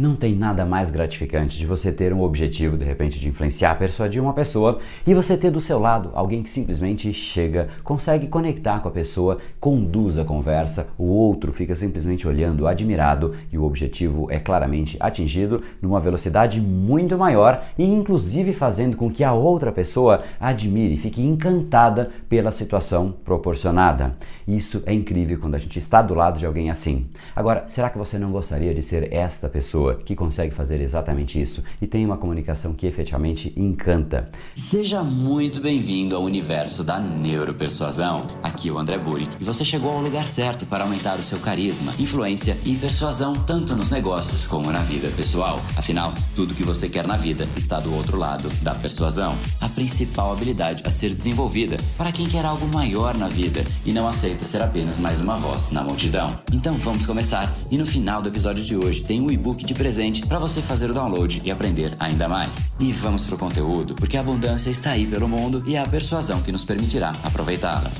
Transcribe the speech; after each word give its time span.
Não 0.00 0.16
tem 0.16 0.34
nada 0.34 0.64
mais 0.64 0.90
gratificante 0.90 1.58
de 1.58 1.66
você 1.66 1.92
ter 1.92 2.10
um 2.10 2.22
objetivo, 2.22 2.78
de 2.78 2.86
repente, 2.86 3.20
de 3.20 3.28
influenciar, 3.28 3.78
persuadir 3.78 4.22
uma 4.22 4.32
pessoa 4.32 4.78
e 5.06 5.12
você 5.12 5.36
ter 5.36 5.50
do 5.50 5.60
seu 5.60 5.78
lado 5.78 6.10
alguém 6.14 6.42
que 6.42 6.48
simplesmente 6.48 7.12
chega, 7.12 7.68
consegue 7.84 8.26
conectar 8.26 8.80
com 8.80 8.88
a 8.88 8.90
pessoa, 8.90 9.36
conduz 9.60 10.16
a 10.16 10.24
conversa, 10.24 10.88
o 10.96 11.04
outro 11.04 11.52
fica 11.52 11.74
simplesmente 11.74 12.26
olhando, 12.26 12.66
admirado 12.66 13.34
e 13.52 13.58
o 13.58 13.64
objetivo 13.64 14.26
é 14.30 14.38
claramente 14.38 14.96
atingido 14.98 15.62
numa 15.82 16.00
velocidade 16.00 16.62
muito 16.62 17.18
maior 17.18 17.62
e, 17.76 17.84
inclusive, 17.84 18.54
fazendo 18.54 18.96
com 18.96 19.10
que 19.10 19.22
a 19.22 19.34
outra 19.34 19.70
pessoa 19.70 20.22
admire, 20.40 20.96
fique 20.96 21.20
encantada 21.20 22.08
pela 22.26 22.52
situação 22.52 23.12
proporcionada. 23.22 24.16
Isso 24.48 24.82
é 24.86 24.94
incrível 24.94 25.38
quando 25.38 25.56
a 25.56 25.58
gente 25.58 25.78
está 25.78 26.00
do 26.00 26.14
lado 26.14 26.38
de 26.38 26.46
alguém 26.46 26.70
assim. 26.70 27.06
Agora, 27.36 27.66
será 27.68 27.90
que 27.90 27.98
você 27.98 28.18
não 28.18 28.32
gostaria 28.32 28.72
de 28.72 28.82
ser 28.82 29.12
esta 29.12 29.46
pessoa? 29.46 29.89
Pessoa 29.90 29.96
que 30.04 30.14
consegue 30.14 30.54
fazer 30.54 30.80
exatamente 30.80 31.40
isso 31.40 31.62
e 31.80 31.86
tem 31.86 32.04
uma 32.04 32.16
comunicação 32.16 32.72
que 32.72 32.86
efetivamente 32.86 33.52
encanta. 33.56 34.30
Seja 34.54 35.02
muito 35.02 35.60
bem-vindo 35.60 36.16
ao 36.16 36.22
universo 36.22 36.84
da 36.84 36.98
neuropersuasão. 36.98 38.26
Aqui 38.42 38.68
é 38.68 38.72
o 38.72 38.78
André 38.78 38.98
Buri 38.98 39.28
e 39.40 39.44
você 39.44 39.64
chegou 39.64 39.90
ao 39.90 40.00
lugar 40.00 40.26
certo 40.26 40.66
para 40.66 40.84
aumentar 40.84 41.18
o 41.18 41.22
seu 41.22 41.38
carisma, 41.38 41.92
influência 41.98 42.56
e 42.64 42.74
persuasão 42.76 43.34
tanto 43.34 43.74
nos 43.74 43.90
negócios 43.90 44.46
como 44.46 44.70
na 44.70 44.80
vida 44.80 45.08
pessoal. 45.16 45.60
Afinal, 45.76 46.12
tudo 46.36 46.54
que 46.54 46.62
você 46.62 46.88
quer 46.88 47.06
na 47.06 47.16
vida 47.16 47.48
está 47.56 47.80
do 47.80 47.94
outro 47.94 48.16
lado 48.16 48.48
da 48.62 48.74
persuasão, 48.74 49.36
a 49.60 49.68
principal 49.68 50.32
habilidade 50.32 50.82
a 50.86 50.90
ser 50.90 51.14
desenvolvida 51.14 51.78
para 51.96 52.12
quem 52.12 52.26
quer 52.26 52.44
algo 52.44 52.66
maior 52.66 53.16
na 53.16 53.28
vida 53.28 53.64
e 53.84 53.92
não 53.92 54.06
aceita 54.06 54.44
ser 54.44 54.62
apenas 54.62 54.98
mais 54.98 55.20
uma 55.20 55.36
voz 55.36 55.70
na 55.70 55.82
multidão. 55.82 56.38
Então 56.52 56.74
vamos 56.74 57.06
começar 57.06 57.52
e 57.70 57.78
no 57.78 57.86
final 57.86 58.22
do 58.22 58.28
episódio 58.28 58.64
de 58.64 58.76
hoje 58.76 59.02
tem 59.02 59.20
um 59.20 59.30
e-book 59.30 59.64
de 59.64 59.74
presente 59.80 60.26
para 60.26 60.38
você 60.38 60.60
fazer 60.60 60.90
o 60.90 60.94
download 60.94 61.40
e 61.42 61.50
aprender 61.50 61.96
ainda 61.98 62.28
mais. 62.28 62.66
E 62.78 62.92
vamos 62.92 63.24
pro 63.24 63.38
conteúdo, 63.38 63.94
porque 63.94 64.18
a 64.18 64.20
abundância 64.20 64.68
está 64.68 64.90
aí 64.90 65.06
pelo 65.06 65.26
mundo 65.26 65.62
e 65.64 65.74
é 65.74 65.78
a 65.78 65.88
persuasão 65.88 66.42
que 66.42 66.52
nos 66.52 66.66
permitirá 66.66 67.16
aproveitá-la. 67.22 67.90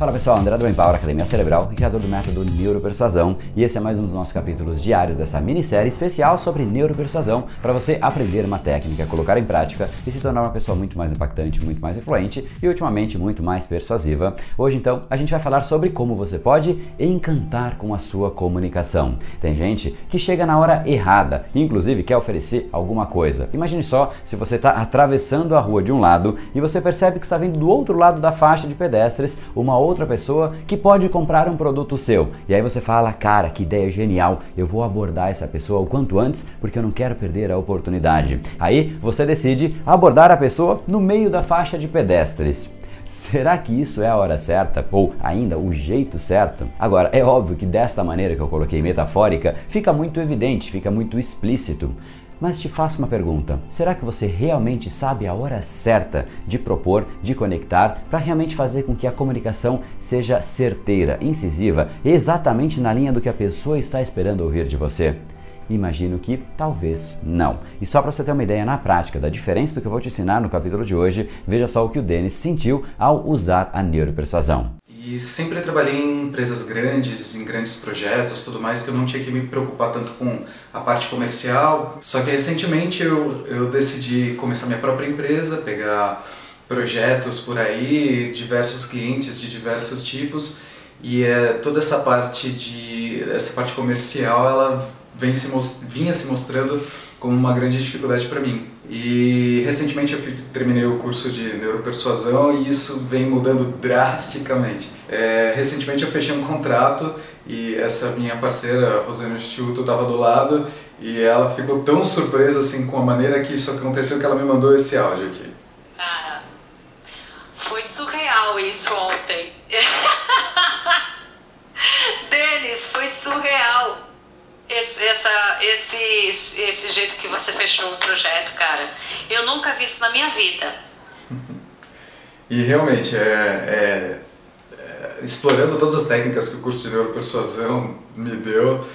Fala 0.00 0.12
pessoal, 0.12 0.38
André 0.38 0.56
do 0.56 0.66
Empower 0.66 0.94
Academia 0.94 1.26
Cerebral, 1.26 1.70
criador 1.76 2.00
do 2.00 2.08
método 2.08 2.42
Neuropersuasão, 2.42 3.36
e 3.54 3.62
esse 3.62 3.76
é 3.76 3.80
mais 3.82 3.98
um 3.98 4.04
dos 4.04 4.14
nossos 4.14 4.32
capítulos 4.32 4.80
diários 4.80 5.14
dessa 5.14 5.38
minissérie 5.42 5.90
especial 5.90 6.38
sobre 6.38 6.64
neuropersuasão 6.64 7.44
para 7.60 7.74
você 7.74 7.98
aprender 8.00 8.46
uma 8.46 8.58
técnica, 8.58 9.04
colocar 9.04 9.36
em 9.36 9.44
prática 9.44 9.90
e 10.06 10.10
se 10.10 10.18
tornar 10.18 10.40
uma 10.40 10.52
pessoa 10.52 10.74
muito 10.74 10.96
mais 10.96 11.12
impactante, 11.12 11.62
muito 11.62 11.82
mais 11.82 11.98
influente 11.98 12.48
e 12.62 12.66
ultimamente 12.66 13.18
muito 13.18 13.42
mais 13.42 13.66
persuasiva. 13.66 14.36
Hoje 14.56 14.78
então 14.78 15.02
a 15.10 15.18
gente 15.18 15.32
vai 15.32 15.38
falar 15.38 15.64
sobre 15.64 15.90
como 15.90 16.16
você 16.16 16.38
pode 16.38 16.82
encantar 16.98 17.76
com 17.76 17.92
a 17.92 17.98
sua 17.98 18.30
comunicação. 18.30 19.18
Tem 19.38 19.54
gente 19.54 19.94
que 20.08 20.18
chega 20.18 20.46
na 20.46 20.58
hora 20.58 20.82
errada, 20.86 21.44
inclusive 21.54 22.04
quer 22.04 22.16
oferecer 22.16 22.70
alguma 22.72 23.04
coisa. 23.04 23.50
Imagine 23.52 23.82
só 23.82 24.12
se 24.24 24.34
você 24.34 24.56
está 24.56 24.70
atravessando 24.70 25.54
a 25.54 25.60
rua 25.60 25.82
de 25.82 25.92
um 25.92 26.00
lado 26.00 26.38
e 26.54 26.60
você 26.60 26.80
percebe 26.80 27.20
que 27.20 27.26
está 27.26 27.36
vindo 27.36 27.58
do 27.58 27.68
outro 27.68 27.98
lado 27.98 28.18
da 28.18 28.32
faixa 28.32 28.66
de 28.66 28.74
pedestres 28.74 29.36
uma 29.54 29.76
outra 29.76 29.89
outra 29.90 30.06
pessoa 30.06 30.54
que 30.66 30.76
pode 30.76 31.08
comprar 31.08 31.48
um 31.48 31.56
produto 31.56 31.98
seu. 31.98 32.30
E 32.48 32.54
aí 32.54 32.62
você 32.62 32.80
fala, 32.80 33.12
cara, 33.12 33.50
que 33.50 33.64
ideia 33.64 33.90
genial, 33.90 34.40
eu 34.56 34.66
vou 34.66 34.82
abordar 34.82 35.28
essa 35.28 35.46
pessoa 35.46 35.80
o 35.80 35.86
quanto 35.86 36.18
antes 36.18 36.46
porque 36.60 36.78
eu 36.78 36.82
não 36.82 36.90
quero 36.90 37.14
perder 37.14 37.50
a 37.50 37.58
oportunidade. 37.58 38.40
Aí 38.58 38.96
você 39.02 39.26
decide 39.26 39.76
abordar 39.84 40.30
a 40.30 40.36
pessoa 40.36 40.82
no 40.86 41.00
meio 41.00 41.28
da 41.28 41.42
faixa 41.42 41.76
de 41.76 41.88
pedestres. 41.88 42.70
Será 43.06 43.58
que 43.58 43.72
isso 43.72 44.02
é 44.02 44.08
a 44.08 44.16
hora 44.16 44.38
certa? 44.38 44.84
Ou 44.90 45.14
ainda 45.20 45.58
o 45.58 45.72
jeito 45.72 46.18
certo? 46.18 46.66
Agora, 46.78 47.10
é 47.12 47.22
óbvio 47.22 47.56
que 47.56 47.66
desta 47.66 48.02
maneira 48.02 48.34
que 48.34 48.40
eu 48.40 48.48
coloquei 48.48 48.82
metafórica, 48.82 49.56
fica 49.68 49.92
muito 49.92 50.20
evidente, 50.20 50.70
fica 50.70 50.90
muito 50.90 51.18
explícito. 51.18 51.92
Mas 52.40 52.58
te 52.58 52.68
faço 52.68 52.98
uma 52.98 53.06
pergunta: 53.06 53.58
será 53.68 53.94
que 53.94 54.04
você 54.04 54.26
realmente 54.26 54.88
sabe 54.88 55.26
a 55.26 55.34
hora 55.34 55.60
certa 55.62 56.26
de 56.46 56.58
propor, 56.58 57.06
de 57.22 57.34
conectar, 57.34 58.02
para 58.08 58.18
realmente 58.18 58.56
fazer 58.56 58.84
com 58.84 58.96
que 58.96 59.06
a 59.06 59.12
comunicação 59.12 59.80
seja 60.00 60.40
certeira, 60.40 61.18
incisiva, 61.20 61.90
exatamente 62.04 62.80
na 62.80 62.92
linha 62.92 63.12
do 63.12 63.20
que 63.20 63.28
a 63.28 63.34
pessoa 63.34 63.78
está 63.78 64.00
esperando 64.00 64.40
ouvir 64.40 64.66
de 64.66 64.76
você? 64.76 65.16
Imagino 65.68 66.18
que 66.18 66.42
talvez 66.56 67.16
não. 67.22 67.60
E 67.80 67.86
só 67.86 68.02
para 68.02 68.10
você 68.10 68.24
ter 68.24 68.32
uma 68.32 68.42
ideia 68.42 68.64
na 68.64 68.76
prática 68.76 69.20
da 69.20 69.28
diferença 69.28 69.74
do 69.74 69.80
que 69.80 69.86
eu 69.86 69.90
vou 69.90 70.00
te 70.00 70.08
ensinar 70.08 70.40
no 70.40 70.50
capítulo 70.50 70.84
de 70.84 70.96
hoje, 70.96 71.28
veja 71.46 71.68
só 71.68 71.84
o 71.84 71.88
que 71.88 71.98
o 71.98 72.02
Denis 72.02 72.32
sentiu 72.32 72.84
ao 72.98 73.24
usar 73.24 73.70
a 73.72 73.80
neuropersuasão. 73.80 74.79
E 75.02 75.18
sempre 75.18 75.58
trabalhei 75.62 75.96
em 75.96 76.24
empresas 76.24 76.64
grandes, 76.64 77.34
em 77.34 77.42
grandes 77.42 77.76
projetos, 77.76 78.44
tudo 78.44 78.60
mais, 78.60 78.82
que 78.82 78.88
eu 78.88 78.94
não 78.94 79.06
tinha 79.06 79.24
que 79.24 79.30
me 79.30 79.40
preocupar 79.40 79.92
tanto 79.92 80.10
com 80.12 80.44
a 80.74 80.80
parte 80.80 81.08
comercial. 81.08 81.96
Só 82.02 82.20
que 82.20 82.30
recentemente 82.30 83.02
eu, 83.02 83.46
eu 83.46 83.70
decidi 83.70 84.34
começar 84.38 84.66
minha 84.66 84.78
própria 84.78 85.08
empresa, 85.08 85.56
pegar 85.56 86.28
projetos 86.68 87.40
por 87.40 87.56
aí, 87.56 88.30
diversos 88.34 88.84
clientes 88.84 89.40
de 89.40 89.48
diversos 89.48 90.04
tipos, 90.04 90.58
e 91.02 91.22
é, 91.24 91.54
toda 91.54 91.78
essa 91.78 92.00
parte 92.00 92.50
de 92.50 93.24
essa 93.34 93.54
parte 93.54 93.72
comercial, 93.72 94.46
ela 94.46 94.92
vem 95.16 95.34
se, 95.34 95.50
vinha 95.88 96.12
se 96.12 96.26
mostrando 96.26 96.78
como 97.18 97.34
uma 97.34 97.54
grande 97.54 97.78
dificuldade 97.78 98.26
para 98.26 98.38
mim. 98.38 98.69
E 98.92 99.62
recentemente 99.64 100.14
eu 100.14 100.20
terminei 100.52 100.84
o 100.84 100.98
curso 100.98 101.30
de 101.30 101.44
neuropersuasão 101.54 102.60
e 102.60 102.68
isso 102.68 103.06
vem 103.08 103.24
mudando 103.24 103.78
drasticamente. 103.78 104.90
É, 105.08 105.52
recentemente 105.54 106.02
eu 106.02 106.10
fechei 106.10 106.36
um 106.36 106.42
contrato 106.42 107.14
e 107.46 107.76
essa 107.76 108.16
minha 108.16 108.34
parceira, 108.34 109.04
Rosana 109.06 109.36
Instituto, 109.36 109.82
estava 109.82 110.06
do 110.06 110.16
lado 110.16 110.68
e 110.98 111.22
ela 111.22 111.54
ficou 111.54 111.84
tão 111.84 112.02
surpresa 112.02 112.58
assim 112.58 112.88
com 112.88 112.96
a 112.96 113.04
maneira 113.04 113.40
que 113.42 113.54
isso 113.54 113.70
aconteceu 113.70 114.18
que 114.18 114.24
ela 114.24 114.34
me 114.34 114.42
mandou 114.42 114.74
esse 114.74 114.96
áudio 114.96 115.28
aqui. 115.28 115.54
Cara, 115.96 116.42
foi 117.54 117.84
surreal 117.84 118.58
isso 118.58 118.92
ontem. 118.92 119.52
Denis, 122.28 122.90
foi 122.92 123.06
surreal 123.06 124.09
esse, 124.70 125.04
essa, 125.04 125.58
esse, 125.62 126.62
esse 126.62 126.92
jeito 126.92 127.16
que 127.16 127.26
você 127.26 127.52
fechou 127.52 127.92
o 127.92 127.96
projeto, 127.96 128.54
cara. 128.54 128.90
Eu 129.28 129.44
nunca 129.44 129.72
vi 129.72 129.84
isso 129.84 130.00
na 130.00 130.10
minha 130.10 130.28
vida. 130.30 130.74
e 132.48 132.62
realmente, 132.62 133.16
é, 133.16 133.20
é, 133.20 134.20
é, 134.78 135.24
explorando 135.24 135.76
todas 135.76 135.96
as 135.96 136.06
técnicas 136.06 136.48
que 136.48 136.56
o 136.56 136.60
curso 136.60 136.88
de 136.88 136.94
neuropersuasão 136.94 137.98
me 138.14 138.36
deu, 138.36 138.86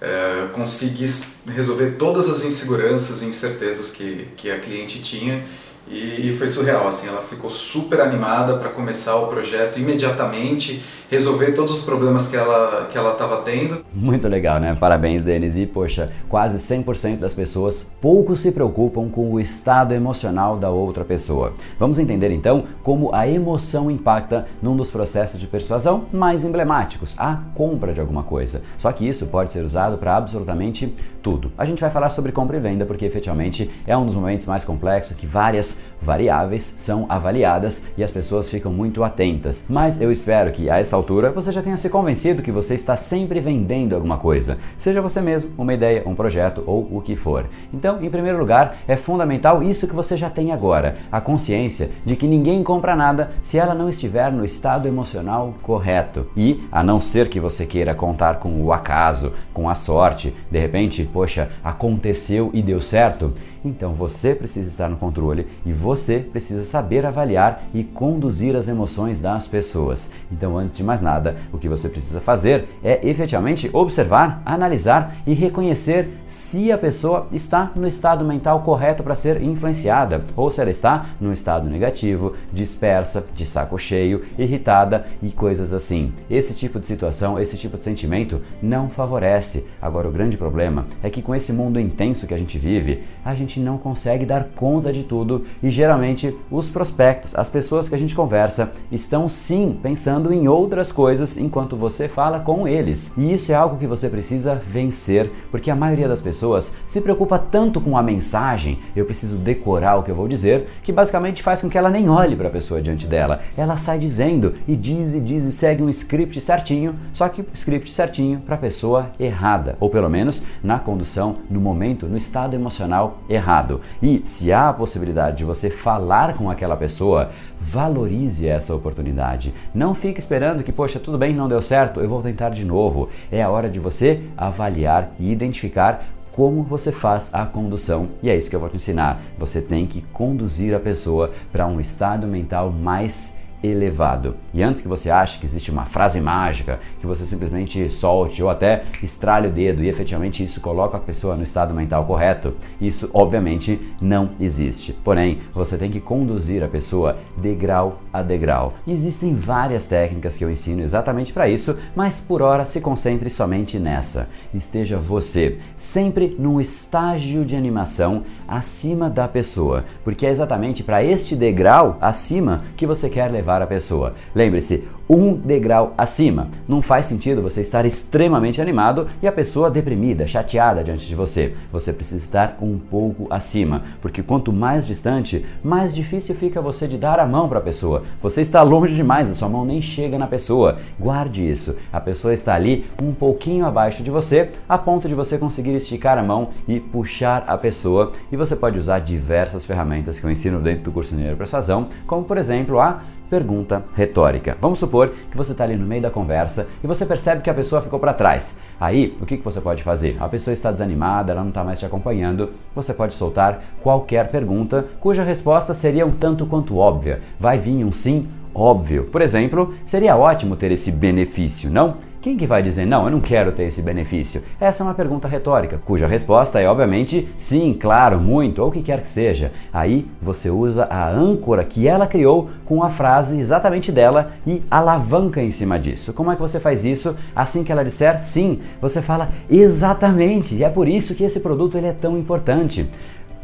é, 0.00 0.48
consegui 0.52 1.06
resolver 1.46 1.92
todas 1.92 2.28
as 2.28 2.42
inseguranças 2.42 3.22
e 3.22 3.26
incertezas 3.26 3.92
que, 3.92 4.28
que 4.36 4.50
a 4.50 4.58
cliente 4.58 5.00
tinha 5.00 5.44
e, 5.88 6.32
foi 6.38 6.46
surreal, 6.46 6.86
assim, 6.86 7.08
ela 7.08 7.20
ficou 7.20 7.50
super 7.50 8.00
animada 8.00 8.54
para 8.56 8.68
começar 8.68 9.16
o 9.16 9.26
projeto 9.26 9.78
imediatamente, 9.78 10.82
resolver 11.10 11.52
todos 11.52 11.72
os 11.72 11.84
problemas 11.84 12.28
que 12.28 12.36
ela 12.36 12.88
que 12.90 12.96
ela 12.96 13.12
estava 13.12 13.38
tendo. 13.38 13.84
Muito 13.92 14.28
legal, 14.28 14.60
né? 14.60 14.76
Parabéns, 14.78 15.24
Denis. 15.24 15.56
E 15.56 15.66
poxa, 15.66 16.12
quase 16.28 16.58
100% 16.58 17.18
das 17.18 17.34
pessoas 17.34 17.84
pouco 18.00 18.36
se 18.36 18.52
preocupam 18.52 19.08
com 19.08 19.32
o 19.32 19.40
estado 19.40 19.92
emocional 19.92 20.56
da 20.56 20.70
outra 20.70 21.04
pessoa. 21.04 21.52
Vamos 21.78 21.98
entender 21.98 22.30
então 22.30 22.64
como 22.84 23.12
a 23.12 23.26
emoção 23.26 23.90
impacta 23.90 24.46
num 24.62 24.76
dos 24.76 24.90
processos 24.90 25.40
de 25.40 25.48
persuasão 25.48 26.04
mais 26.12 26.44
emblemáticos, 26.44 27.14
a 27.18 27.38
compra 27.54 27.92
de 27.92 28.00
alguma 28.00 28.22
coisa. 28.22 28.62
Só 28.78 28.92
que 28.92 29.08
isso 29.08 29.26
pode 29.26 29.52
ser 29.52 29.64
usado 29.64 29.98
para 29.98 30.16
absolutamente 30.16 30.94
tudo. 31.20 31.50
A 31.58 31.64
gente 31.64 31.80
vai 31.80 31.90
falar 31.90 32.10
sobre 32.10 32.32
compra 32.32 32.56
e 32.56 32.60
venda 32.60 32.86
porque 32.86 33.04
efetivamente 33.04 33.68
é 33.86 33.96
um 33.96 34.06
dos 34.06 34.14
momentos 34.14 34.46
mais 34.46 34.64
complexos 34.64 35.16
que 35.16 35.26
várias 35.26 35.69
variáveis 36.00 36.62
são 36.78 37.06
avaliadas 37.08 37.82
e 37.96 38.02
as 38.02 38.10
pessoas 38.10 38.48
ficam 38.48 38.72
muito 38.72 39.04
atentas. 39.04 39.64
Mas 39.68 40.00
eu 40.00 40.10
espero 40.10 40.52
que 40.52 40.70
a 40.70 40.78
essa 40.78 40.96
altura 40.96 41.30
você 41.30 41.52
já 41.52 41.62
tenha 41.62 41.76
se 41.76 41.88
convencido 41.88 42.42
que 42.42 42.50
você 42.50 42.74
está 42.74 42.96
sempre 42.96 43.40
vendendo 43.40 43.94
alguma 43.94 44.16
coisa, 44.16 44.58
seja 44.78 45.02
você 45.02 45.20
mesmo, 45.20 45.50
uma 45.58 45.74
ideia, 45.74 46.02
um 46.06 46.14
projeto 46.14 46.62
ou 46.66 46.88
o 46.90 47.00
que 47.00 47.16
for. 47.16 47.46
Então, 47.72 48.02
em 48.02 48.10
primeiro 48.10 48.38
lugar, 48.38 48.78
é 48.88 48.96
fundamental 48.96 49.62
isso 49.62 49.86
que 49.86 49.94
você 49.94 50.16
já 50.16 50.30
tem 50.30 50.52
agora, 50.52 50.96
a 51.10 51.20
consciência 51.20 51.90
de 52.04 52.16
que 52.16 52.26
ninguém 52.26 52.62
compra 52.62 52.96
nada 52.96 53.32
se 53.42 53.58
ela 53.58 53.74
não 53.74 53.88
estiver 53.88 54.32
no 54.32 54.44
estado 54.44 54.88
emocional 54.88 55.54
correto. 55.62 56.26
E, 56.36 56.64
a 56.72 56.82
não 56.82 57.00
ser 57.00 57.28
que 57.28 57.40
você 57.40 57.66
queira 57.66 57.94
contar 57.94 58.38
com 58.38 58.62
o 58.62 58.72
acaso, 58.72 59.32
com 59.52 59.68
a 59.68 59.74
sorte, 59.74 60.34
de 60.50 60.58
repente, 60.58 61.08
poxa, 61.12 61.50
aconteceu 61.62 62.50
e 62.52 62.62
deu 62.62 62.80
certo, 62.80 63.32
Então 63.64 63.92
você 63.94 64.34
precisa 64.34 64.68
estar 64.68 64.88
no 64.88 64.96
controle 64.96 65.46
e 65.64 65.72
você 65.72 66.18
precisa 66.20 66.64
saber 66.64 67.04
avaliar 67.04 67.62
e 67.74 67.84
conduzir 67.84 68.56
as 68.56 68.68
emoções 68.68 69.20
das 69.20 69.46
pessoas. 69.46 70.10
Então, 70.30 70.56
antes 70.56 70.76
de 70.76 70.84
mais 70.84 71.02
nada, 71.02 71.36
o 71.52 71.58
que 71.58 71.68
você 71.68 71.88
precisa 71.88 72.20
fazer 72.20 72.68
é 72.82 73.06
efetivamente 73.08 73.68
observar, 73.72 74.42
analisar 74.44 75.16
e 75.26 75.34
reconhecer 75.34 76.08
se 76.26 76.70
a 76.70 76.78
pessoa 76.78 77.26
está 77.32 77.72
no 77.74 77.86
estado 77.86 78.24
mental 78.24 78.62
correto 78.62 79.02
para 79.02 79.14
ser 79.14 79.42
influenciada 79.42 80.24
ou 80.36 80.50
se 80.50 80.60
ela 80.60 80.70
está 80.70 81.06
no 81.20 81.32
estado 81.32 81.68
negativo, 81.68 82.34
dispersa, 82.52 83.24
de 83.34 83.46
saco 83.46 83.78
cheio, 83.78 84.24
irritada 84.38 85.06
e 85.22 85.30
coisas 85.30 85.72
assim. 85.72 86.12
Esse 86.28 86.54
tipo 86.54 86.78
de 86.78 86.86
situação, 86.86 87.38
esse 87.38 87.56
tipo 87.56 87.76
de 87.76 87.82
sentimento 87.82 88.40
não 88.62 88.88
favorece. 88.88 89.66
Agora, 89.80 90.08
o 90.08 90.12
grande 90.12 90.36
problema 90.36 90.86
é 91.02 91.10
que 91.10 91.22
com 91.22 91.34
esse 91.34 91.52
mundo 91.52 91.80
intenso 91.80 92.26
que 92.26 92.34
a 92.34 92.38
gente 92.38 92.58
vive, 92.58 93.02
a 93.24 93.34
gente 93.34 93.49
não 93.58 93.78
consegue 93.78 94.24
dar 94.24 94.44
conta 94.54 94.92
de 94.92 95.02
tudo 95.02 95.46
e 95.62 95.70
geralmente 95.70 96.36
os 96.50 96.68
prospectos, 96.68 97.34
as 97.34 97.48
pessoas 97.48 97.88
que 97.88 97.94
a 97.94 97.98
gente 97.98 98.14
conversa, 98.14 98.70
estão 98.92 99.28
sim 99.28 99.78
pensando 99.82 100.32
em 100.32 100.46
outras 100.46 100.92
coisas 100.92 101.36
enquanto 101.36 101.76
você 101.76 102.08
fala 102.08 102.38
com 102.40 102.68
eles. 102.68 103.10
E 103.16 103.32
isso 103.32 103.50
é 103.50 103.54
algo 103.54 103.78
que 103.78 103.86
você 103.86 104.08
precisa 104.08 104.54
vencer, 104.54 105.30
porque 105.50 105.70
a 105.70 105.76
maioria 105.76 106.06
das 106.08 106.20
pessoas 106.20 106.72
se 106.88 107.00
preocupa 107.00 107.38
tanto 107.38 107.80
com 107.80 107.96
a 107.96 108.02
mensagem, 108.02 108.78
eu 108.94 109.04
preciso 109.04 109.36
decorar 109.36 109.96
o 109.96 110.02
que 110.02 110.10
eu 110.10 110.14
vou 110.14 110.28
dizer, 110.28 110.68
que 110.82 110.92
basicamente 110.92 111.42
faz 111.42 111.60
com 111.60 111.70
que 111.70 111.78
ela 111.78 111.90
nem 111.90 112.08
olhe 112.08 112.36
para 112.36 112.48
a 112.48 112.52
pessoa 112.52 112.82
diante 112.82 113.06
dela. 113.06 113.40
Ela 113.56 113.76
sai 113.76 113.98
dizendo 113.98 114.54
e 114.68 114.76
diz 114.76 115.14
e 115.14 115.20
diz 115.20 115.44
e 115.44 115.52
segue 115.52 115.82
um 115.82 115.88
script 115.88 116.40
certinho, 116.40 116.94
só 117.12 117.28
que 117.28 117.44
script 117.54 117.90
certinho 117.92 118.40
para 118.40 118.56
a 118.56 118.58
pessoa 118.58 119.10
errada, 119.18 119.76
ou 119.80 119.88
pelo 119.88 120.10
menos 120.10 120.42
na 120.62 120.78
condução, 120.78 121.36
no 121.48 121.60
momento, 121.60 122.06
no 122.06 122.16
estado 122.16 122.54
emocional 122.54 123.18
errado. 123.40 123.80
E 124.02 124.22
se 124.26 124.52
há 124.52 124.68
a 124.68 124.72
possibilidade 124.72 125.38
de 125.38 125.44
você 125.44 125.70
falar 125.70 126.34
com 126.34 126.50
aquela 126.50 126.76
pessoa, 126.76 127.30
valorize 127.60 128.46
essa 128.46 128.74
oportunidade. 128.74 129.52
Não 129.74 129.94
fique 129.94 130.20
esperando 130.20 130.62
que, 130.62 130.70
poxa, 130.72 131.00
tudo 131.00 131.18
bem, 131.18 131.34
não 131.34 131.48
deu 131.48 131.60
certo, 131.62 132.00
eu 132.00 132.08
vou 132.08 132.22
tentar 132.22 132.50
de 132.50 132.64
novo. 132.64 133.08
É 133.32 133.42
a 133.42 133.50
hora 133.50 133.68
de 133.68 133.80
você 133.80 134.22
avaliar 134.36 135.10
e 135.18 135.32
identificar 135.32 136.04
como 136.32 136.62
você 136.62 136.92
faz 136.92 137.28
a 137.32 137.44
condução. 137.44 138.08
E 138.22 138.30
é 138.30 138.36
isso 138.36 138.48
que 138.48 138.56
eu 138.56 138.60
vou 138.60 138.68
te 138.68 138.76
ensinar. 138.76 139.20
Você 139.38 139.60
tem 139.60 139.86
que 139.86 140.00
conduzir 140.12 140.74
a 140.74 140.80
pessoa 140.80 141.32
para 141.50 141.66
um 141.66 141.80
estado 141.80 142.26
mental 142.26 142.70
mais 142.70 143.34
elevado. 143.62 144.36
E 144.52 144.62
antes 144.62 144.82
que 144.82 144.88
você 144.88 145.10
ache 145.10 145.38
que 145.38 145.46
existe 145.46 145.70
uma 145.70 145.84
frase 145.84 146.20
mágica, 146.20 146.80
que 147.00 147.06
você 147.06 147.26
simplesmente 147.26 147.88
solte 147.90 148.42
ou 148.42 148.48
até 148.48 148.84
estralhe 149.02 149.48
o 149.48 149.50
dedo 149.50 149.82
e 149.82 149.88
efetivamente 149.88 150.42
isso 150.42 150.60
coloca 150.60 150.96
a 150.96 151.00
pessoa 151.00 151.36
no 151.36 151.42
estado 151.42 151.74
mental 151.74 152.04
correto, 152.04 152.54
isso 152.80 153.10
obviamente 153.12 153.80
não 154.00 154.30
existe. 154.40 154.92
Porém, 154.92 155.40
você 155.52 155.76
tem 155.76 155.90
que 155.90 156.00
conduzir 156.00 156.62
a 156.62 156.68
pessoa 156.68 157.18
degrau 157.36 158.00
a 158.12 158.22
degrau. 158.22 158.74
E 158.86 158.92
existem 158.92 159.34
várias 159.34 159.84
técnicas 159.84 160.36
que 160.36 160.44
eu 160.44 160.50
ensino 160.50 160.82
exatamente 160.82 161.32
para 161.32 161.48
isso, 161.48 161.76
mas 161.94 162.20
por 162.20 162.42
hora 162.42 162.64
se 162.64 162.80
concentre 162.80 163.30
somente 163.30 163.78
nessa. 163.78 164.28
Esteja 164.54 164.96
você 164.96 165.58
sempre 165.78 166.36
num 166.38 166.60
estágio 166.60 167.44
de 167.44 167.56
animação 167.56 168.24
acima 168.46 169.08
da 169.08 169.28
pessoa, 169.28 169.84
porque 170.04 170.26
é 170.26 170.30
exatamente 170.30 170.82
para 170.82 171.04
este 171.04 171.36
degrau 171.36 171.96
acima 172.00 172.64
que 172.76 172.86
você 172.86 173.08
quer 173.08 173.30
levar 173.30 173.49
levar 173.50 173.62
a 173.62 173.66
pessoa. 173.66 174.14
Lembre-se, 174.34 174.84
um 175.08 175.34
degrau 175.34 175.92
acima. 175.98 176.48
Não 176.68 176.80
faz 176.80 177.06
sentido 177.06 177.42
você 177.42 177.62
estar 177.62 177.84
extremamente 177.84 178.62
animado 178.62 179.08
e 179.20 179.26
a 179.26 179.32
pessoa 179.32 179.68
deprimida, 179.68 180.28
chateada 180.28 180.84
diante 180.84 181.04
de 181.04 181.16
você. 181.16 181.54
Você 181.72 181.92
precisa 181.92 182.24
estar 182.24 182.58
um 182.62 182.78
pouco 182.78 183.26
acima, 183.28 183.82
porque 184.00 184.22
quanto 184.22 184.52
mais 184.52 184.86
distante, 184.86 185.44
mais 185.64 185.92
difícil 185.92 186.36
fica 186.36 186.62
você 186.62 186.86
de 186.86 186.96
dar 186.96 187.18
a 187.18 187.26
mão 187.26 187.48
para 187.48 187.58
a 187.58 187.62
pessoa. 187.62 188.04
Você 188.22 188.40
está 188.40 188.62
longe 188.62 188.94
demais, 188.94 189.28
a 189.28 189.34
sua 189.34 189.48
mão 189.48 189.64
nem 189.64 189.82
chega 189.82 190.16
na 190.16 190.28
pessoa. 190.28 190.78
Guarde 190.98 191.48
isso. 191.48 191.76
A 191.92 192.00
pessoa 192.00 192.32
está 192.32 192.54
ali 192.54 192.86
um 193.02 193.12
pouquinho 193.12 193.66
abaixo 193.66 194.04
de 194.04 194.12
você, 194.12 194.50
a 194.68 194.78
ponto 194.78 195.08
de 195.08 195.14
você 195.14 195.36
conseguir 195.36 195.74
esticar 195.74 196.18
a 196.18 196.22
mão 196.22 196.50
e 196.68 196.78
puxar 196.78 197.42
a 197.48 197.58
pessoa. 197.58 198.12
E 198.30 198.36
você 198.36 198.54
pode 198.54 198.78
usar 198.78 199.00
diversas 199.00 199.64
ferramentas 199.64 200.20
que 200.20 200.24
eu 200.24 200.30
ensino 200.30 200.60
dentro 200.60 200.84
do 200.84 200.92
curso 200.92 201.14
Mineiro 201.14 201.36
Persuasão, 201.36 201.88
como 202.06 202.24
por 202.24 202.38
exemplo 202.38 202.78
a 202.78 203.02
pergunta 203.30 203.84
retórica. 203.94 204.56
Vamos 204.60 204.80
supor 204.80 205.14
que 205.30 205.36
você 205.36 205.52
está 205.52 205.62
ali 205.64 205.76
no 205.76 205.86
meio 205.86 206.02
da 206.02 206.10
conversa 206.10 206.66
e 206.82 206.86
você 206.86 207.06
percebe 207.06 207.42
que 207.42 207.48
a 207.48 207.54
pessoa 207.54 207.80
ficou 207.80 208.00
para 208.00 208.12
trás. 208.12 208.58
Aí, 208.80 209.16
o 209.20 209.26
que, 209.26 209.36
que 209.36 209.44
você 209.44 209.60
pode 209.60 209.82
fazer? 209.82 210.16
A 210.18 210.28
pessoa 210.28 210.52
está 210.52 210.72
desanimada, 210.72 211.32
ela 211.32 211.42
não 211.42 211.50
está 211.50 211.62
mais 211.62 211.78
te 211.78 211.86
acompanhando. 211.86 212.50
Você 212.74 212.92
pode 212.92 213.14
soltar 213.14 213.62
qualquer 213.82 214.28
pergunta 214.30 214.86
cuja 214.98 215.22
resposta 215.22 215.74
seria 215.74 216.04
um 216.04 216.10
tanto 216.10 216.44
quanto 216.44 216.76
óbvia. 216.76 217.20
Vai 217.38 217.58
vir 217.58 217.84
um 217.84 217.92
sim 217.92 218.28
óbvio. 218.54 219.04
Por 219.04 219.22
exemplo, 219.22 219.74
seria 219.86 220.16
ótimo 220.16 220.56
ter 220.56 220.72
esse 220.72 220.90
benefício, 220.90 221.70
não? 221.70 222.09
Quem 222.22 222.36
que 222.36 222.46
vai 222.46 222.62
dizer 222.62 222.84
não, 222.84 223.06
eu 223.06 223.10
não 223.10 223.20
quero 223.20 223.50
ter 223.50 223.62
esse 223.62 223.80
benefício? 223.80 224.42
Essa 224.60 224.82
é 224.82 224.84
uma 224.84 224.92
pergunta 224.92 225.26
retórica, 225.26 225.80
cuja 225.82 226.06
resposta 226.06 226.60
é 226.60 226.68
obviamente 226.68 227.26
sim, 227.38 227.72
claro, 227.72 228.20
muito, 228.20 228.60
ou 228.60 228.68
o 228.68 228.70
que 228.70 228.82
quer 228.82 229.00
que 229.00 229.08
seja. 229.08 229.52
Aí 229.72 230.06
você 230.20 230.50
usa 230.50 230.84
a 230.84 231.08
âncora 231.08 231.64
que 231.64 231.88
ela 231.88 232.06
criou 232.06 232.50
com 232.66 232.82
a 232.82 232.90
frase 232.90 233.40
exatamente 233.40 233.90
dela 233.90 234.32
e 234.46 234.62
alavanca 234.70 235.42
em 235.42 235.50
cima 235.50 235.78
disso. 235.78 236.12
Como 236.12 236.30
é 236.30 236.34
que 236.34 236.42
você 236.42 236.60
faz 236.60 236.84
isso? 236.84 237.16
Assim 237.34 237.64
que 237.64 237.72
ela 237.72 237.82
disser 237.82 238.22
sim, 238.22 238.60
você 238.82 239.00
fala 239.00 239.30
exatamente. 239.48 240.54
E 240.54 240.62
é 240.62 240.68
por 240.68 240.86
isso 240.86 241.14
que 241.14 241.24
esse 241.24 241.40
produto 241.40 241.78
ele 241.78 241.86
é 241.86 241.94
tão 241.94 242.18
importante. 242.18 242.86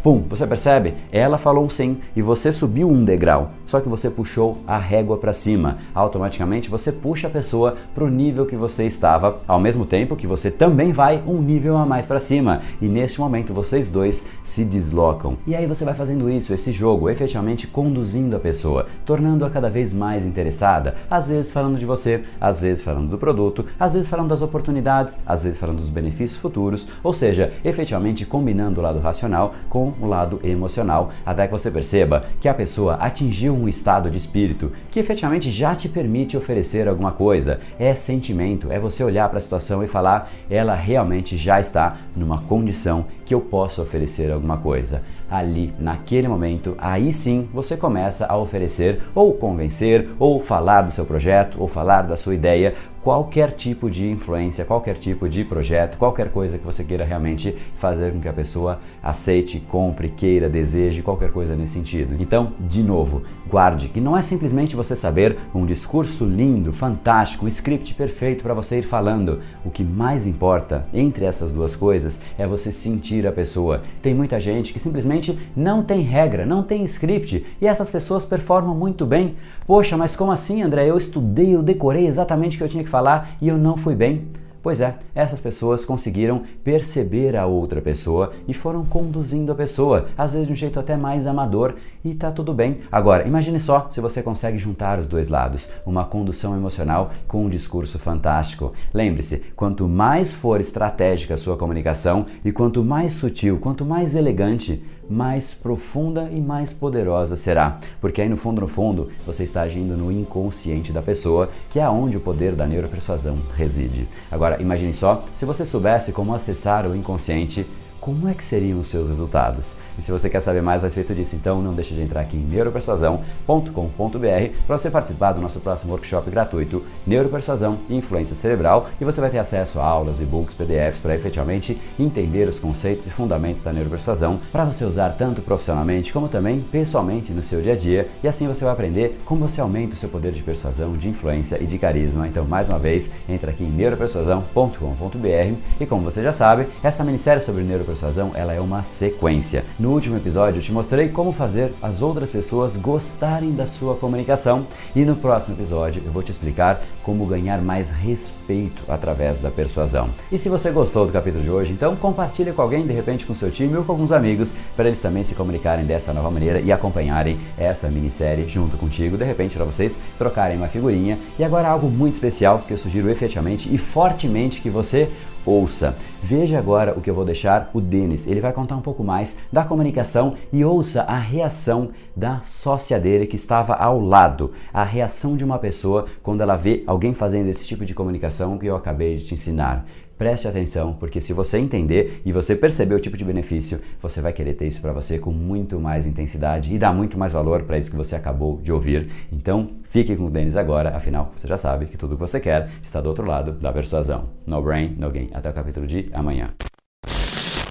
Pum, 0.06 0.22
você 0.28 0.46
percebe? 0.46 0.94
Ela 1.10 1.36
falou 1.36 1.68
sim 1.68 1.96
e 2.14 2.22
você 2.22 2.52
subiu 2.52 2.88
um 2.88 3.04
degrau, 3.04 3.50
só 3.66 3.80
que 3.80 3.88
você 3.88 4.08
puxou 4.08 4.58
a 4.64 4.78
régua 4.78 5.16
para 5.16 5.32
cima. 5.32 5.78
Automaticamente 5.92 6.70
você 6.70 6.92
puxa 6.92 7.26
a 7.26 7.30
pessoa 7.30 7.76
para 7.92 8.04
o 8.04 8.08
nível 8.08 8.46
que 8.46 8.54
você 8.54 8.84
estava, 8.84 9.40
ao 9.48 9.58
mesmo 9.58 9.84
tempo 9.84 10.14
que 10.14 10.24
você 10.24 10.48
também 10.48 10.92
vai 10.92 11.20
um 11.26 11.42
nível 11.42 11.76
a 11.76 11.84
mais 11.84 12.06
para 12.06 12.20
cima. 12.20 12.62
E 12.80 12.86
neste 12.86 13.18
momento 13.18 13.52
vocês 13.52 13.90
dois 13.90 14.24
se 14.44 14.64
deslocam. 14.64 15.38
E 15.44 15.56
aí 15.56 15.66
você 15.66 15.84
vai 15.84 15.94
fazendo 15.94 16.30
isso, 16.30 16.54
esse 16.54 16.70
jogo, 16.70 17.10
efetivamente 17.10 17.66
conduzindo 17.66 18.36
a 18.36 18.38
pessoa, 18.38 18.86
tornando-a 19.04 19.50
cada 19.50 19.68
vez 19.68 19.92
mais 19.92 20.24
interessada, 20.24 20.94
às 21.10 21.26
vezes 21.26 21.50
falando 21.50 21.80
de 21.80 21.84
você, 21.84 22.22
às 22.40 22.60
vezes 22.60 22.80
falando 22.80 23.10
do 23.10 23.18
produto, 23.18 23.66
às 23.76 23.94
vezes 23.94 24.08
falando 24.08 24.28
das 24.28 24.40
oportunidades, 24.40 25.16
às 25.26 25.42
vezes 25.42 25.58
falando 25.58 25.78
dos 25.78 25.88
benefícios 25.88 26.38
futuros, 26.40 26.86
ou 27.02 27.12
seja, 27.12 27.52
efetivamente 27.64 28.24
combinando 28.24 28.78
o 28.78 28.84
lado 28.84 29.00
racional 29.00 29.52
com 29.68 29.95
o 30.00 30.06
lado 30.06 30.40
emocional, 30.42 31.10
até 31.24 31.46
que 31.46 31.52
você 31.52 31.70
perceba 31.70 32.26
que 32.40 32.48
a 32.48 32.54
pessoa 32.54 32.94
atingiu 32.94 33.54
um 33.54 33.68
estado 33.68 34.10
de 34.10 34.18
espírito 34.18 34.72
que 34.90 35.00
efetivamente 35.00 35.50
já 35.50 35.74
te 35.74 35.88
permite 35.88 36.36
oferecer 36.36 36.88
alguma 36.88 37.12
coisa. 37.12 37.60
É 37.78 37.94
sentimento, 37.94 38.70
é 38.70 38.78
você 38.78 39.02
olhar 39.02 39.28
para 39.28 39.38
a 39.38 39.42
situação 39.42 39.82
e 39.82 39.88
falar, 39.88 40.30
ela 40.50 40.74
realmente 40.74 41.36
já 41.36 41.60
está 41.60 41.96
numa 42.14 42.42
condição 42.42 43.06
que 43.24 43.34
eu 43.34 43.40
posso 43.40 43.82
oferecer 43.82 44.30
alguma 44.30 44.56
coisa. 44.56 45.02
Ali, 45.30 45.74
naquele 45.78 46.28
momento, 46.28 46.74
aí 46.78 47.12
sim 47.12 47.48
você 47.52 47.76
começa 47.76 48.26
a 48.26 48.36
oferecer 48.36 49.02
ou 49.14 49.34
convencer 49.34 50.08
ou 50.18 50.42
falar 50.42 50.82
do 50.82 50.90
seu 50.90 51.04
projeto 51.04 51.60
ou 51.60 51.66
falar 51.66 52.02
da 52.02 52.16
sua 52.16 52.34
ideia 52.34 52.74
qualquer 53.06 53.52
tipo 53.52 53.88
de 53.88 54.10
influência, 54.10 54.64
qualquer 54.64 54.96
tipo 54.96 55.28
de 55.28 55.44
projeto, 55.44 55.96
qualquer 55.96 56.28
coisa 56.28 56.58
que 56.58 56.64
você 56.64 56.82
queira 56.82 57.04
realmente 57.04 57.56
fazer 57.76 58.10
com 58.12 58.20
que 58.20 58.28
a 58.28 58.32
pessoa 58.32 58.80
aceite, 59.00 59.60
compre, 59.60 60.08
queira, 60.08 60.48
deseje, 60.48 61.02
qualquer 61.02 61.30
coisa 61.30 61.54
nesse 61.54 61.74
sentido. 61.74 62.16
Então, 62.18 62.52
de 62.58 62.82
novo, 62.82 63.22
guarde 63.48 63.86
que 63.90 64.00
não 64.00 64.16
é 64.16 64.22
simplesmente 64.22 64.74
você 64.74 64.96
saber 64.96 65.36
um 65.54 65.64
discurso 65.64 66.24
lindo, 66.24 66.72
fantástico, 66.72 67.44
um 67.44 67.48
script 67.48 67.94
perfeito 67.94 68.42
para 68.42 68.54
você 68.54 68.80
ir 68.80 68.82
falando. 68.82 69.40
O 69.64 69.70
que 69.70 69.84
mais 69.84 70.26
importa 70.26 70.84
entre 70.92 71.26
essas 71.26 71.52
duas 71.52 71.76
coisas 71.76 72.20
é 72.36 72.44
você 72.44 72.72
sentir 72.72 73.24
a 73.24 73.30
pessoa. 73.30 73.82
Tem 74.02 74.16
muita 74.16 74.40
gente 74.40 74.72
que 74.72 74.80
simplesmente 74.80 75.15
não 75.56 75.82
tem 75.82 76.00
regra, 76.02 76.44
não 76.44 76.62
tem 76.62 76.84
script 76.84 77.44
e 77.60 77.66
essas 77.66 77.90
pessoas 77.90 78.24
performam 78.24 78.74
muito 78.74 79.06
bem. 79.06 79.36
Poxa, 79.66 79.96
mas 79.96 80.16
como 80.16 80.32
assim, 80.32 80.62
André? 80.62 80.88
Eu 80.88 80.96
estudei, 80.96 81.54
eu 81.54 81.62
decorei 81.62 82.06
exatamente 82.06 82.56
o 82.56 82.58
que 82.58 82.64
eu 82.64 82.68
tinha 82.68 82.84
que 82.84 82.90
falar 82.90 83.36
e 83.40 83.48
eu 83.48 83.56
não 83.56 83.76
fui 83.76 83.94
bem. 83.94 84.26
Pois 84.66 84.80
é, 84.80 84.96
essas 85.14 85.38
pessoas 85.38 85.84
conseguiram 85.84 86.42
perceber 86.64 87.36
a 87.36 87.46
outra 87.46 87.80
pessoa 87.80 88.32
e 88.48 88.52
foram 88.52 88.84
conduzindo 88.84 89.52
a 89.52 89.54
pessoa, 89.54 90.06
às 90.18 90.32
vezes 90.32 90.48
de 90.48 90.52
um 90.52 90.56
jeito 90.56 90.80
até 90.80 90.96
mais 90.96 91.24
amador, 91.24 91.74
e 92.04 92.12
tá 92.16 92.32
tudo 92.32 92.52
bem. 92.52 92.78
Agora, 92.90 93.24
imagine 93.28 93.60
só 93.60 93.88
se 93.92 94.00
você 94.00 94.24
consegue 94.24 94.58
juntar 94.58 94.98
os 94.98 95.06
dois 95.06 95.28
lados, 95.28 95.68
uma 95.86 96.04
condução 96.04 96.56
emocional 96.56 97.12
com 97.28 97.44
um 97.44 97.48
discurso 97.48 97.96
fantástico. 98.00 98.72
Lembre-se, 98.92 99.36
quanto 99.54 99.86
mais 99.86 100.32
for 100.32 100.60
estratégica 100.60 101.34
a 101.34 101.38
sua 101.38 101.56
comunicação 101.56 102.26
e 102.44 102.50
quanto 102.50 102.84
mais 102.84 103.12
sutil, 103.12 103.60
quanto 103.60 103.84
mais 103.84 104.16
elegante, 104.16 104.82
mais 105.08 105.54
profunda 105.54 106.28
e 106.32 106.40
mais 106.40 106.72
poderosa 106.72 107.36
será. 107.36 107.78
Porque 108.00 108.20
aí 108.20 108.28
no 108.28 108.36
fundo, 108.36 108.60
no 108.60 108.66
fundo, 108.66 109.10
você 109.24 109.44
está 109.44 109.62
agindo 109.62 109.96
no 109.96 110.10
inconsciente 110.10 110.92
da 110.92 111.02
pessoa, 111.02 111.50
que 111.70 111.78
é 111.78 111.88
onde 111.88 112.16
o 112.16 112.20
poder 112.20 112.54
da 112.54 112.66
neuropersuasão 112.66 113.36
reside. 113.56 114.08
Agora, 114.30 114.60
imagine 114.60 114.92
só, 114.92 115.24
se 115.38 115.44
você 115.44 115.64
soubesse 115.64 116.12
como 116.12 116.34
acessar 116.34 116.86
o 116.86 116.96
inconsciente, 116.96 117.66
como 118.00 118.28
é 118.28 118.34
que 118.34 118.44
seriam 118.44 118.80
os 118.80 118.88
seus 118.88 119.08
resultados? 119.08 119.74
E 119.98 120.02
se 120.02 120.10
você 120.10 120.28
quer 120.28 120.40
saber 120.40 120.62
mais 120.62 120.82
a 120.82 120.86
respeito 120.86 121.14
disso, 121.14 121.34
então 121.34 121.62
não 121.62 121.72
deixe 121.72 121.94
de 121.94 122.02
entrar 122.02 122.20
aqui 122.20 122.36
em 122.36 122.40
neuropersuasão.com.br 122.40 124.52
para 124.66 124.78
você 124.78 124.90
participar 124.90 125.32
do 125.32 125.40
nosso 125.40 125.60
próximo 125.60 125.92
workshop 125.92 126.30
gratuito 126.30 126.84
Neuropersuasão 127.06 127.78
e 127.88 127.96
Influência 127.96 128.36
Cerebral 128.36 128.88
e 129.00 129.04
você 129.04 129.20
vai 129.20 129.30
ter 129.30 129.38
acesso 129.38 129.80
a 129.80 129.84
aulas, 129.84 130.20
e-books, 130.20 130.54
PDFs 130.54 131.00
para 131.00 131.14
efetivamente 131.14 131.80
entender 131.98 132.48
os 132.48 132.58
conceitos 132.58 133.06
e 133.06 133.10
fundamentos 133.10 133.62
da 133.62 133.72
neuropersuasão 133.72 134.38
para 134.52 134.64
você 134.64 134.84
usar 134.84 135.10
tanto 135.10 135.40
profissionalmente 135.40 136.12
como 136.12 136.28
também 136.28 136.60
pessoalmente 136.60 137.32
no 137.32 137.42
seu 137.42 137.62
dia 137.62 137.72
a 137.72 137.76
dia 137.76 138.08
e 138.22 138.28
assim 138.28 138.46
você 138.46 138.64
vai 138.64 138.72
aprender 138.72 139.18
como 139.24 139.48
você 139.48 139.60
aumenta 139.60 139.94
o 139.94 139.96
seu 139.96 140.08
poder 140.08 140.32
de 140.32 140.42
persuasão, 140.42 140.96
de 140.96 141.08
influência 141.08 141.58
e 141.60 141.66
de 141.66 141.78
carisma. 141.78 142.28
Então, 142.28 142.44
mais 142.44 142.68
uma 142.68 142.78
vez, 142.78 143.10
entra 143.28 143.50
aqui 143.50 143.64
em 143.64 143.70
neuropersuasão.com.br 143.70 145.54
e 145.80 145.86
como 145.86 146.02
você 146.02 146.22
já 146.22 146.32
sabe, 146.32 146.66
essa 146.82 147.04
minissérie 147.04 147.42
sobre 147.42 147.62
neuropersuasão 147.62 148.32
ela 148.34 148.52
é 148.52 148.60
uma 148.60 148.82
sequência. 148.82 149.64
No 149.78 149.85
último 149.90 150.16
episódio 150.16 150.58
eu 150.58 150.62
te 150.62 150.72
mostrei 150.72 151.08
como 151.08 151.32
fazer 151.32 151.72
as 151.82 152.00
outras 152.00 152.30
pessoas 152.30 152.76
gostarem 152.76 153.52
da 153.52 153.66
sua 153.66 153.94
comunicação 153.94 154.66
e 154.94 155.04
no 155.04 155.14
próximo 155.16 155.54
episódio 155.54 156.02
eu 156.04 156.10
vou 156.10 156.22
te 156.22 156.32
explicar 156.32 156.82
como 157.02 157.26
ganhar 157.26 157.60
mais 157.60 157.90
respeito 157.90 158.82
através 158.88 159.40
da 159.40 159.50
persuasão. 159.50 160.08
E 160.32 160.38
se 160.38 160.48
você 160.48 160.70
gostou 160.70 161.06
do 161.06 161.12
capítulo 161.12 161.42
de 161.42 161.50
hoje, 161.50 161.72
então 161.72 161.94
compartilhe 161.94 162.52
com 162.52 162.62
alguém, 162.62 162.86
de 162.86 162.92
repente 162.92 163.24
com 163.24 163.34
seu 163.34 163.50
time 163.50 163.76
ou 163.76 163.84
com 163.84 163.92
alguns 163.92 164.12
amigos, 164.12 164.50
para 164.74 164.88
eles 164.88 165.00
também 165.00 165.24
se 165.24 165.34
comunicarem 165.34 165.84
dessa 165.84 166.12
nova 166.12 166.30
maneira 166.30 166.60
e 166.60 166.72
acompanharem 166.72 167.38
essa 167.56 167.88
minissérie 167.88 168.48
junto 168.48 168.76
contigo, 168.76 169.16
de 169.16 169.24
repente 169.24 169.56
para 169.56 169.64
vocês 169.64 169.96
trocarem 170.18 170.56
uma 170.56 170.68
figurinha. 170.68 171.18
E 171.38 171.44
agora 171.44 171.68
algo 171.68 171.88
muito 171.88 172.14
especial 172.14 172.60
que 172.66 172.72
eu 172.72 172.78
sugiro 172.78 173.10
efetivamente 173.10 173.72
e 173.72 173.78
fortemente 173.78 174.60
que 174.60 174.70
você 174.70 175.08
ouça. 175.46 175.94
Veja 176.22 176.58
agora 176.58 176.92
o 176.96 177.00
que 177.00 177.08
eu 177.08 177.14
vou 177.14 177.24
deixar 177.24 177.70
o 177.72 177.80
Denis. 177.80 178.26
Ele 178.26 178.40
vai 178.40 178.52
contar 178.52 178.76
um 178.76 178.80
pouco 178.80 179.04
mais 179.04 179.38
da 179.52 179.64
comunicação 179.64 180.34
e 180.52 180.64
ouça 180.64 181.02
a 181.02 181.16
reação 181.16 181.90
da 182.14 182.40
sócia 182.44 182.98
dele 182.98 183.26
que 183.26 183.36
estava 183.36 183.74
ao 183.74 184.00
lado. 184.00 184.52
A 184.74 184.82
reação 184.82 185.36
de 185.36 185.44
uma 185.44 185.58
pessoa 185.58 186.06
quando 186.22 186.40
ela 186.40 186.56
vê 186.56 186.82
alguém 186.86 187.14
fazendo 187.14 187.48
esse 187.48 187.64
tipo 187.64 187.84
de 187.84 187.94
comunicação 187.94 188.58
que 188.58 188.66
eu 188.66 188.76
acabei 188.76 189.16
de 189.16 189.26
te 189.26 189.34
ensinar. 189.34 189.86
Preste 190.18 190.48
atenção, 190.48 190.94
porque 190.94 191.20
se 191.20 191.34
você 191.34 191.58
entender 191.58 192.22
e 192.24 192.32
você 192.32 192.56
perceber 192.56 192.94
o 192.94 193.00
tipo 193.00 193.18
de 193.18 193.24
benefício, 193.24 193.78
você 194.00 194.22
vai 194.22 194.32
querer 194.32 194.54
ter 194.54 194.66
isso 194.66 194.80
para 194.80 194.90
você 194.90 195.18
com 195.18 195.30
muito 195.30 195.78
mais 195.78 196.06
intensidade 196.06 196.74
e 196.74 196.78
dar 196.78 196.94
muito 196.94 197.18
mais 197.18 197.34
valor 197.34 197.64
para 197.64 197.76
isso 197.76 197.90
que 197.90 197.96
você 197.96 198.16
acabou 198.16 198.58
de 198.62 198.72
ouvir. 198.72 199.10
Então, 199.30 199.72
fique 199.90 200.16
com 200.16 200.24
o 200.24 200.30
Denis 200.30 200.56
agora, 200.56 200.96
afinal, 200.96 201.34
você 201.36 201.46
já 201.46 201.58
sabe 201.58 201.84
que 201.84 201.98
tudo 201.98 202.14
que 202.14 202.20
você 202.20 202.40
quer 202.40 202.70
está 202.82 202.98
do 203.02 203.10
outro 203.10 203.26
lado 203.26 203.52
da 203.52 203.70
persuasão. 203.70 204.30
No 204.46 204.62
brain, 204.62 204.96
no 204.98 205.10
gain. 205.10 205.28
Até 205.34 205.50
o 205.50 205.52
capítulo 205.52 205.86
de 205.86 206.08
amanhã. 206.14 206.48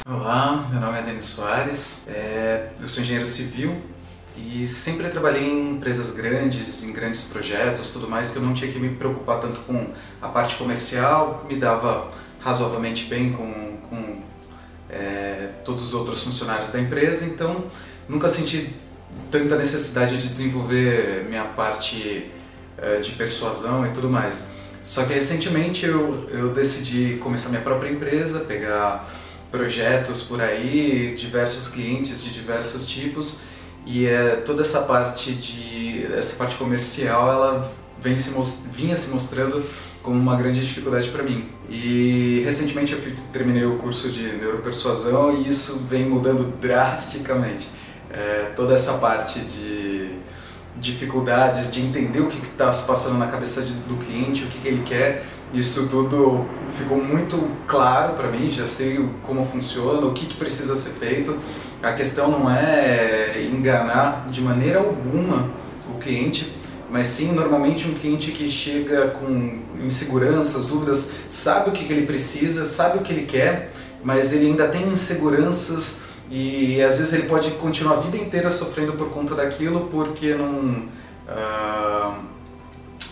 Olá, 0.07 0.67
meu 0.69 0.79
nome 0.79 0.99
é 0.99 1.01
Denis 1.01 1.25
Soares, 1.25 2.07
é, 2.07 2.67
eu 2.79 2.87
sou 2.87 3.01
engenheiro 3.01 3.25
civil 3.25 3.75
e 4.37 4.67
sempre 4.67 5.09
trabalhei 5.09 5.49
em 5.49 5.71
empresas 5.71 6.15
grandes, 6.15 6.83
em 6.83 6.93
grandes 6.93 7.23
projetos, 7.23 7.91
tudo 7.91 8.07
mais, 8.07 8.29
que 8.29 8.37
eu 8.37 8.43
não 8.43 8.53
tinha 8.53 8.71
que 8.71 8.77
me 8.77 8.89
preocupar 8.89 9.39
tanto 9.39 9.61
com 9.61 9.87
a 10.21 10.27
parte 10.27 10.57
comercial, 10.57 11.43
me 11.49 11.55
dava 11.55 12.11
razoavelmente 12.45 13.05
bem 13.05 13.33
com, 13.33 13.77
com 13.89 14.19
é, 14.87 15.49
todos 15.65 15.83
os 15.83 15.95
outros 15.95 16.23
funcionários 16.23 16.71
da 16.71 16.79
empresa, 16.79 17.25
então 17.25 17.65
nunca 18.07 18.29
senti 18.29 18.69
tanta 19.31 19.57
necessidade 19.57 20.15
de 20.19 20.27
desenvolver 20.27 21.25
minha 21.27 21.43
parte 21.43 22.31
é, 22.77 22.99
de 22.99 23.13
persuasão 23.13 23.83
e 23.87 23.89
tudo 23.89 24.11
mais. 24.11 24.51
Só 24.83 25.03
que 25.05 25.13
recentemente 25.13 25.87
eu, 25.87 26.29
eu 26.29 26.53
decidi 26.53 27.17
começar 27.17 27.49
minha 27.49 27.63
própria 27.63 27.89
empresa, 27.89 28.41
pegar 28.41 29.11
projetos 29.51 30.21
por 30.21 30.39
aí, 30.39 31.15
diversos 31.17 31.69
clientes 31.69 32.23
de 32.23 32.29
diversos 32.29 32.85
tipos 32.85 33.39
e 33.87 34.05
é, 34.05 34.35
toda 34.35 34.61
essa 34.61 34.81
parte 34.81 35.33
de 35.33 36.05
essa 36.15 36.35
parte 36.35 36.57
comercial 36.57 37.27
ela 37.27 37.73
vem 37.99 38.17
se, 38.17 38.31
vinha 38.71 38.95
se 38.95 39.09
mostrando 39.09 39.65
como 40.05 40.19
uma 40.19 40.35
grande 40.35 40.61
dificuldade 40.61 41.09
para 41.09 41.23
mim. 41.23 41.45
E 41.67 42.43
recentemente 42.45 42.93
eu 42.93 43.01
terminei 43.33 43.65
o 43.65 43.77
curso 43.77 44.07
de 44.09 44.21
neuropersuasão 44.37 45.35
e 45.35 45.49
isso 45.49 45.87
vem 45.89 46.07
mudando 46.07 46.55
drasticamente. 46.61 47.67
É, 48.11 48.51
toda 48.55 48.75
essa 48.75 48.93
parte 48.93 49.39
de 49.39 50.11
dificuldades 50.77 51.71
de 51.71 51.81
entender 51.81 52.19
o 52.19 52.27
que 52.27 52.41
está 52.41 52.71
se 52.71 52.85
passando 52.85 53.17
na 53.17 53.25
cabeça 53.25 53.63
de, 53.63 53.73
do 53.73 53.95
cliente, 53.97 54.43
o 54.43 54.47
que, 54.47 54.59
que 54.59 54.67
ele 54.67 54.83
quer, 54.83 55.25
isso 55.53 55.87
tudo 55.89 56.45
ficou 56.67 57.03
muito 57.03 57.49
claro 57.65 58.13
para 58.13 58.29
mim, 58.29 58.49
já 58.51 58.67
sei 58.67 59.03
como 59.23 59.43
funciona, 59.43 60.05
o 60.05 60.13
que, 60.13 60.27
que 60.27 60.35
precisa 60.35 60.75
ser 60.75 60.91
feito. 60.91 61.37
A 61.81 61.93
questão 61.93 62.29
não 62.29 62.49
é 62.49 63.47
enganar 63.51 64.27
de 64.29 64.41
maneira 64.41 64.79
alguma 64.79 65.49
o 65.89 65.97
cliente, 65.97 66.54
mas 66.89 67.07
sim 67.07 67.31
normalmente 67.31 67.87
um 67.87 67.93
cliente 67.93 68.31
que 68.31 68.47
chega 68.47 69.07
com 69.07 69.59
inseguranças, 69.83 70.65
dúvidas, 70.65 71.13
sabe 71.27 71.69
o 71.69 71.73
que, 71.73 71.85
que 71.85 71.93
ele 71.93 72.05
precisa, 72.05 72.65
sabe 72.65 72.99
o 72.99 73.01
que 73.01 73.11
ele 73.11 73.25
quer, 73.25 73.73
mas 74.03 74.33
ele 74.33 74.47
ainda 74.47 74.67
tem 74.67 74.87
inseguranças 74.87 76.05
e 76.29 76.81
às 76.81 76.97
vezes 76.97 77.13
ele 77.13 77.23
pode 77.23 77.51
continuar 77.51 77.97
a 77.97 77.99
vida 77.99 78.17
inteira 78.17 78.49
sofrendo 78.51 78.93
por 78.93 79.09
conta 79.09 79.35
daquilo 79.35 79.87
porque 79.91 80.33
não 80.33 80.87
uh, 81.27 82.13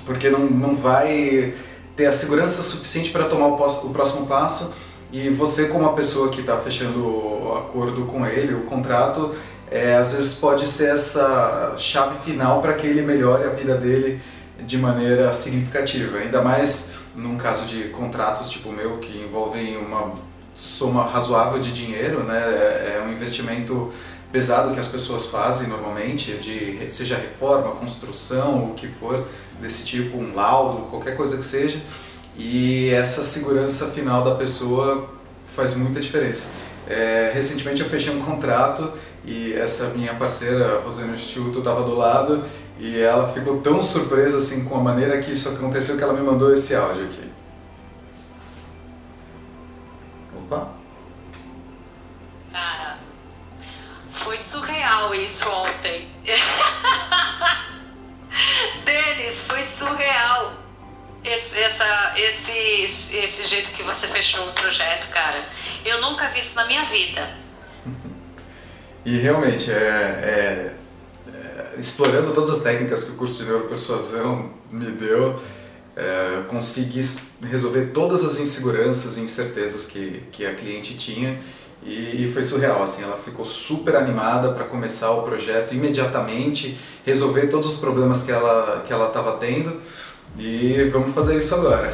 porque 0.06 0.30
não, 0.30 0.40
não 0.40 0.76
vai 0.76 1.54
ter 1.96 2.06
a 2.06 2.12
segurança 2.12 2.62
suficiente 2.62 3.12
para 3.12 3.26
tomar 3.26 3.48
o, 3.48 3.56
o 3.56 3.94
próximo 3.94 4.26
passo. 4.26 4.74
E 5.12 5.30
você 5.30 5.68
como 5.68 5.86
a 5.86 5.94
pessoa 5.94 6.30
que 6.30 6.42
está 6.42 6.58
fechando 6.58 7.06
o 7.06 7.56
acordo 7.56 8.06
com 8.06 8.26
ele, 8.26 8.56
o 8.56 8.62
contrato, 8.62 9.34
é, 9.74 9.96
às 9.96 10.14
vezes 10.14 10.36
pode 10.36 10.68
ser 10.68 10.94
essa 10.94 11.74
chave 11.78 12.20
final 12.24 12.62
para 12.62 12.74
que 12.74 12.86
ele 12.86 13.02
melhore 13.02 13.44
a 13.46 13.50
vida 13.50 13.76
dele 13.76 14.22
de 14.60 14.78
maneira 14.78 15.34
significativa. 15.34 16.20
Ainda 16.20 16.44
mais 16.44 16.94
num 17.16 17.38
caso 17.38 17.66
de 17.66 17.90
contratos 17.90 18.52
tipo 18.52 18.70
o 18.70 18.72
meu, 18.72 18.98
que 18.98 19.18
envolvem 19.18 19.78
uma 19.78 20.14
soma 20.56 21.06
razoável 21.06 21.60
de 21.60 21.72
dinheiro, 21.72 22.24
né? 22.24 22.40
é, 22.40 22.98
é 22.98 23.04
um 23.04 23.12
investimento 23.12 23.92
pesado 24.32 24.74
que 24.74 24.80
as 24.80 24.88
pessoas 24.88 25.28
fazem 25.28 25.68
normalmente, 25.68 26.34
de 26.34 26.90
seja 26.90 27.16
reforma, 27.16 27.72
construção, 27.72 28.72
o 28.72 28.74
que 28.76 28.88
for 28.88 29.28
desse 29.60 29.84
tipo, 29.86 30.18
um 30.18 30.36
laudo, 30.36 30.88
qualquer 30.90 31.16
coisa 31.16 31.38
que 31.38 31.46
seja. 31.46 31.80
E 32.36 32.90
essa 32.90 33.24
segurança 33.24 33.92
final 33.92 34.24
da 34.24 34.36
pessoa 34.36 35.10
faz 35.56 35.76
muita 35.76 36.00
diferença. 36.00 36.48
É, 36.88 37.32
recentemente 37.34 37.82
eu 37.82 37.90
fechei 37.90 38.14
um 38.14 38.22
contrato 38.22 38.94
e 39.26 39.54
essa 39.54 39.90
minha 39.90 40.14
parceira, 40.16 40.82
Rosana 40.82 41.14
Instituto, 41.14 41.60
estava 41.60 41.84
do 41.84 41.96
lado 41.96 42.44
e 42.78 43.00
ela 43.00 43.32
ficou 43.32 43.62
tão 43.62 43.82
surpresa 43.82 44.40
assim 44.40 44.66
com 44.66 44.76
a 44.76 44.82
maneira 44.82 45.22
que 45.22 45.32
isso 45.32 45.48
aconteceu 45.50 45.98
que 45.98 46.04
ela 46.04 46.14
me 46.14 46.22
mandou 46.22 46.54
esse 46.54 46.76
áudio 46.76 47.06
aqui. 47.06 47.32
Opa! 50.36 50.68
Cara, 52.52 52.98
foi 54.12 54.38
surreal 54.38 55.16
isso 55.16 55.50
ontem. 55.50 56.10
Denis, 58.84 59.48
foi 59.48 59.64
surreal 59.64 60.63
esse, 61.24 61.58
essa, 61.60 62.14
esse, 62.18 63.16
esse 63.18 63.48
jeito 63.48 63.72
que 63.72 63.84
você 63.84 64.08
fechou 64.08 64.46
o 64.48 64.52
projeto, 64.54 65.10
cara. 65.10 65.46
Eu 65.86 66.02
nunca 66.02 66.28
vi 66.28 66.40
isso 66.40 66.56
na 66.56 66.66
minha 66.66 66.84
vida. 66.84 67.30
E 69.06 69.18
realmente, 69.18 69.72
é, 69.72 69.76
é, 69.76 70.74
é, 71.34 71.80
explorando 71.80 72.34
todas 72.34 72.50
as 72.50 72.62
técnicas 72.62 73.04
que 73.04 73.12
o 73.12 73.16
curso 73.16 73.44
de 73.44 73.50
neuropersuasão 73.50 74.54
me 74.72 74.92
deu, 74.92 75.42
é, 75.96 76.44
consegui 76.48 77.02
resolver 77.44 77.92
todas 77.94 78.24
as 78.24 78.40
inseguranças 78.40 79.18
e 79.18 79.22
incertezas 79.22 79.88
que, 79.88 80.24
que 80.32 80.46
a 80.46 80.56
cliente 80.56 80.96
tinha 80.98 81.40
e, 81.86 82.32
foi 82.32 82.42
surreal, 82.42 82.82
assim, 82.82 83.04
ela 83.04 83.18
ficou 83.18 83.44
super 83.44 83.96
animada 83.98 84.54
para 84.54 84.64
começar 84.64 85.12
o 85.12 85.24
projeto 85.24 85.74
imediatamente, 85.74 86.78
resolver 87.06 87.48
todos 87.48 87.74
os 87.74 87.80
problemas 87.80 88.22
que 88.22 88.32
ela 88.32 88.84
que 88.88 88.94
ela 88.94 89.08
estava 89.08 89.34
tendo 89.34 89.82
e 90.38 90.90
vamos 90.92 91.14
fazer 91.14 91.38
isso 91.38 91.54
agora. 91.56 91.94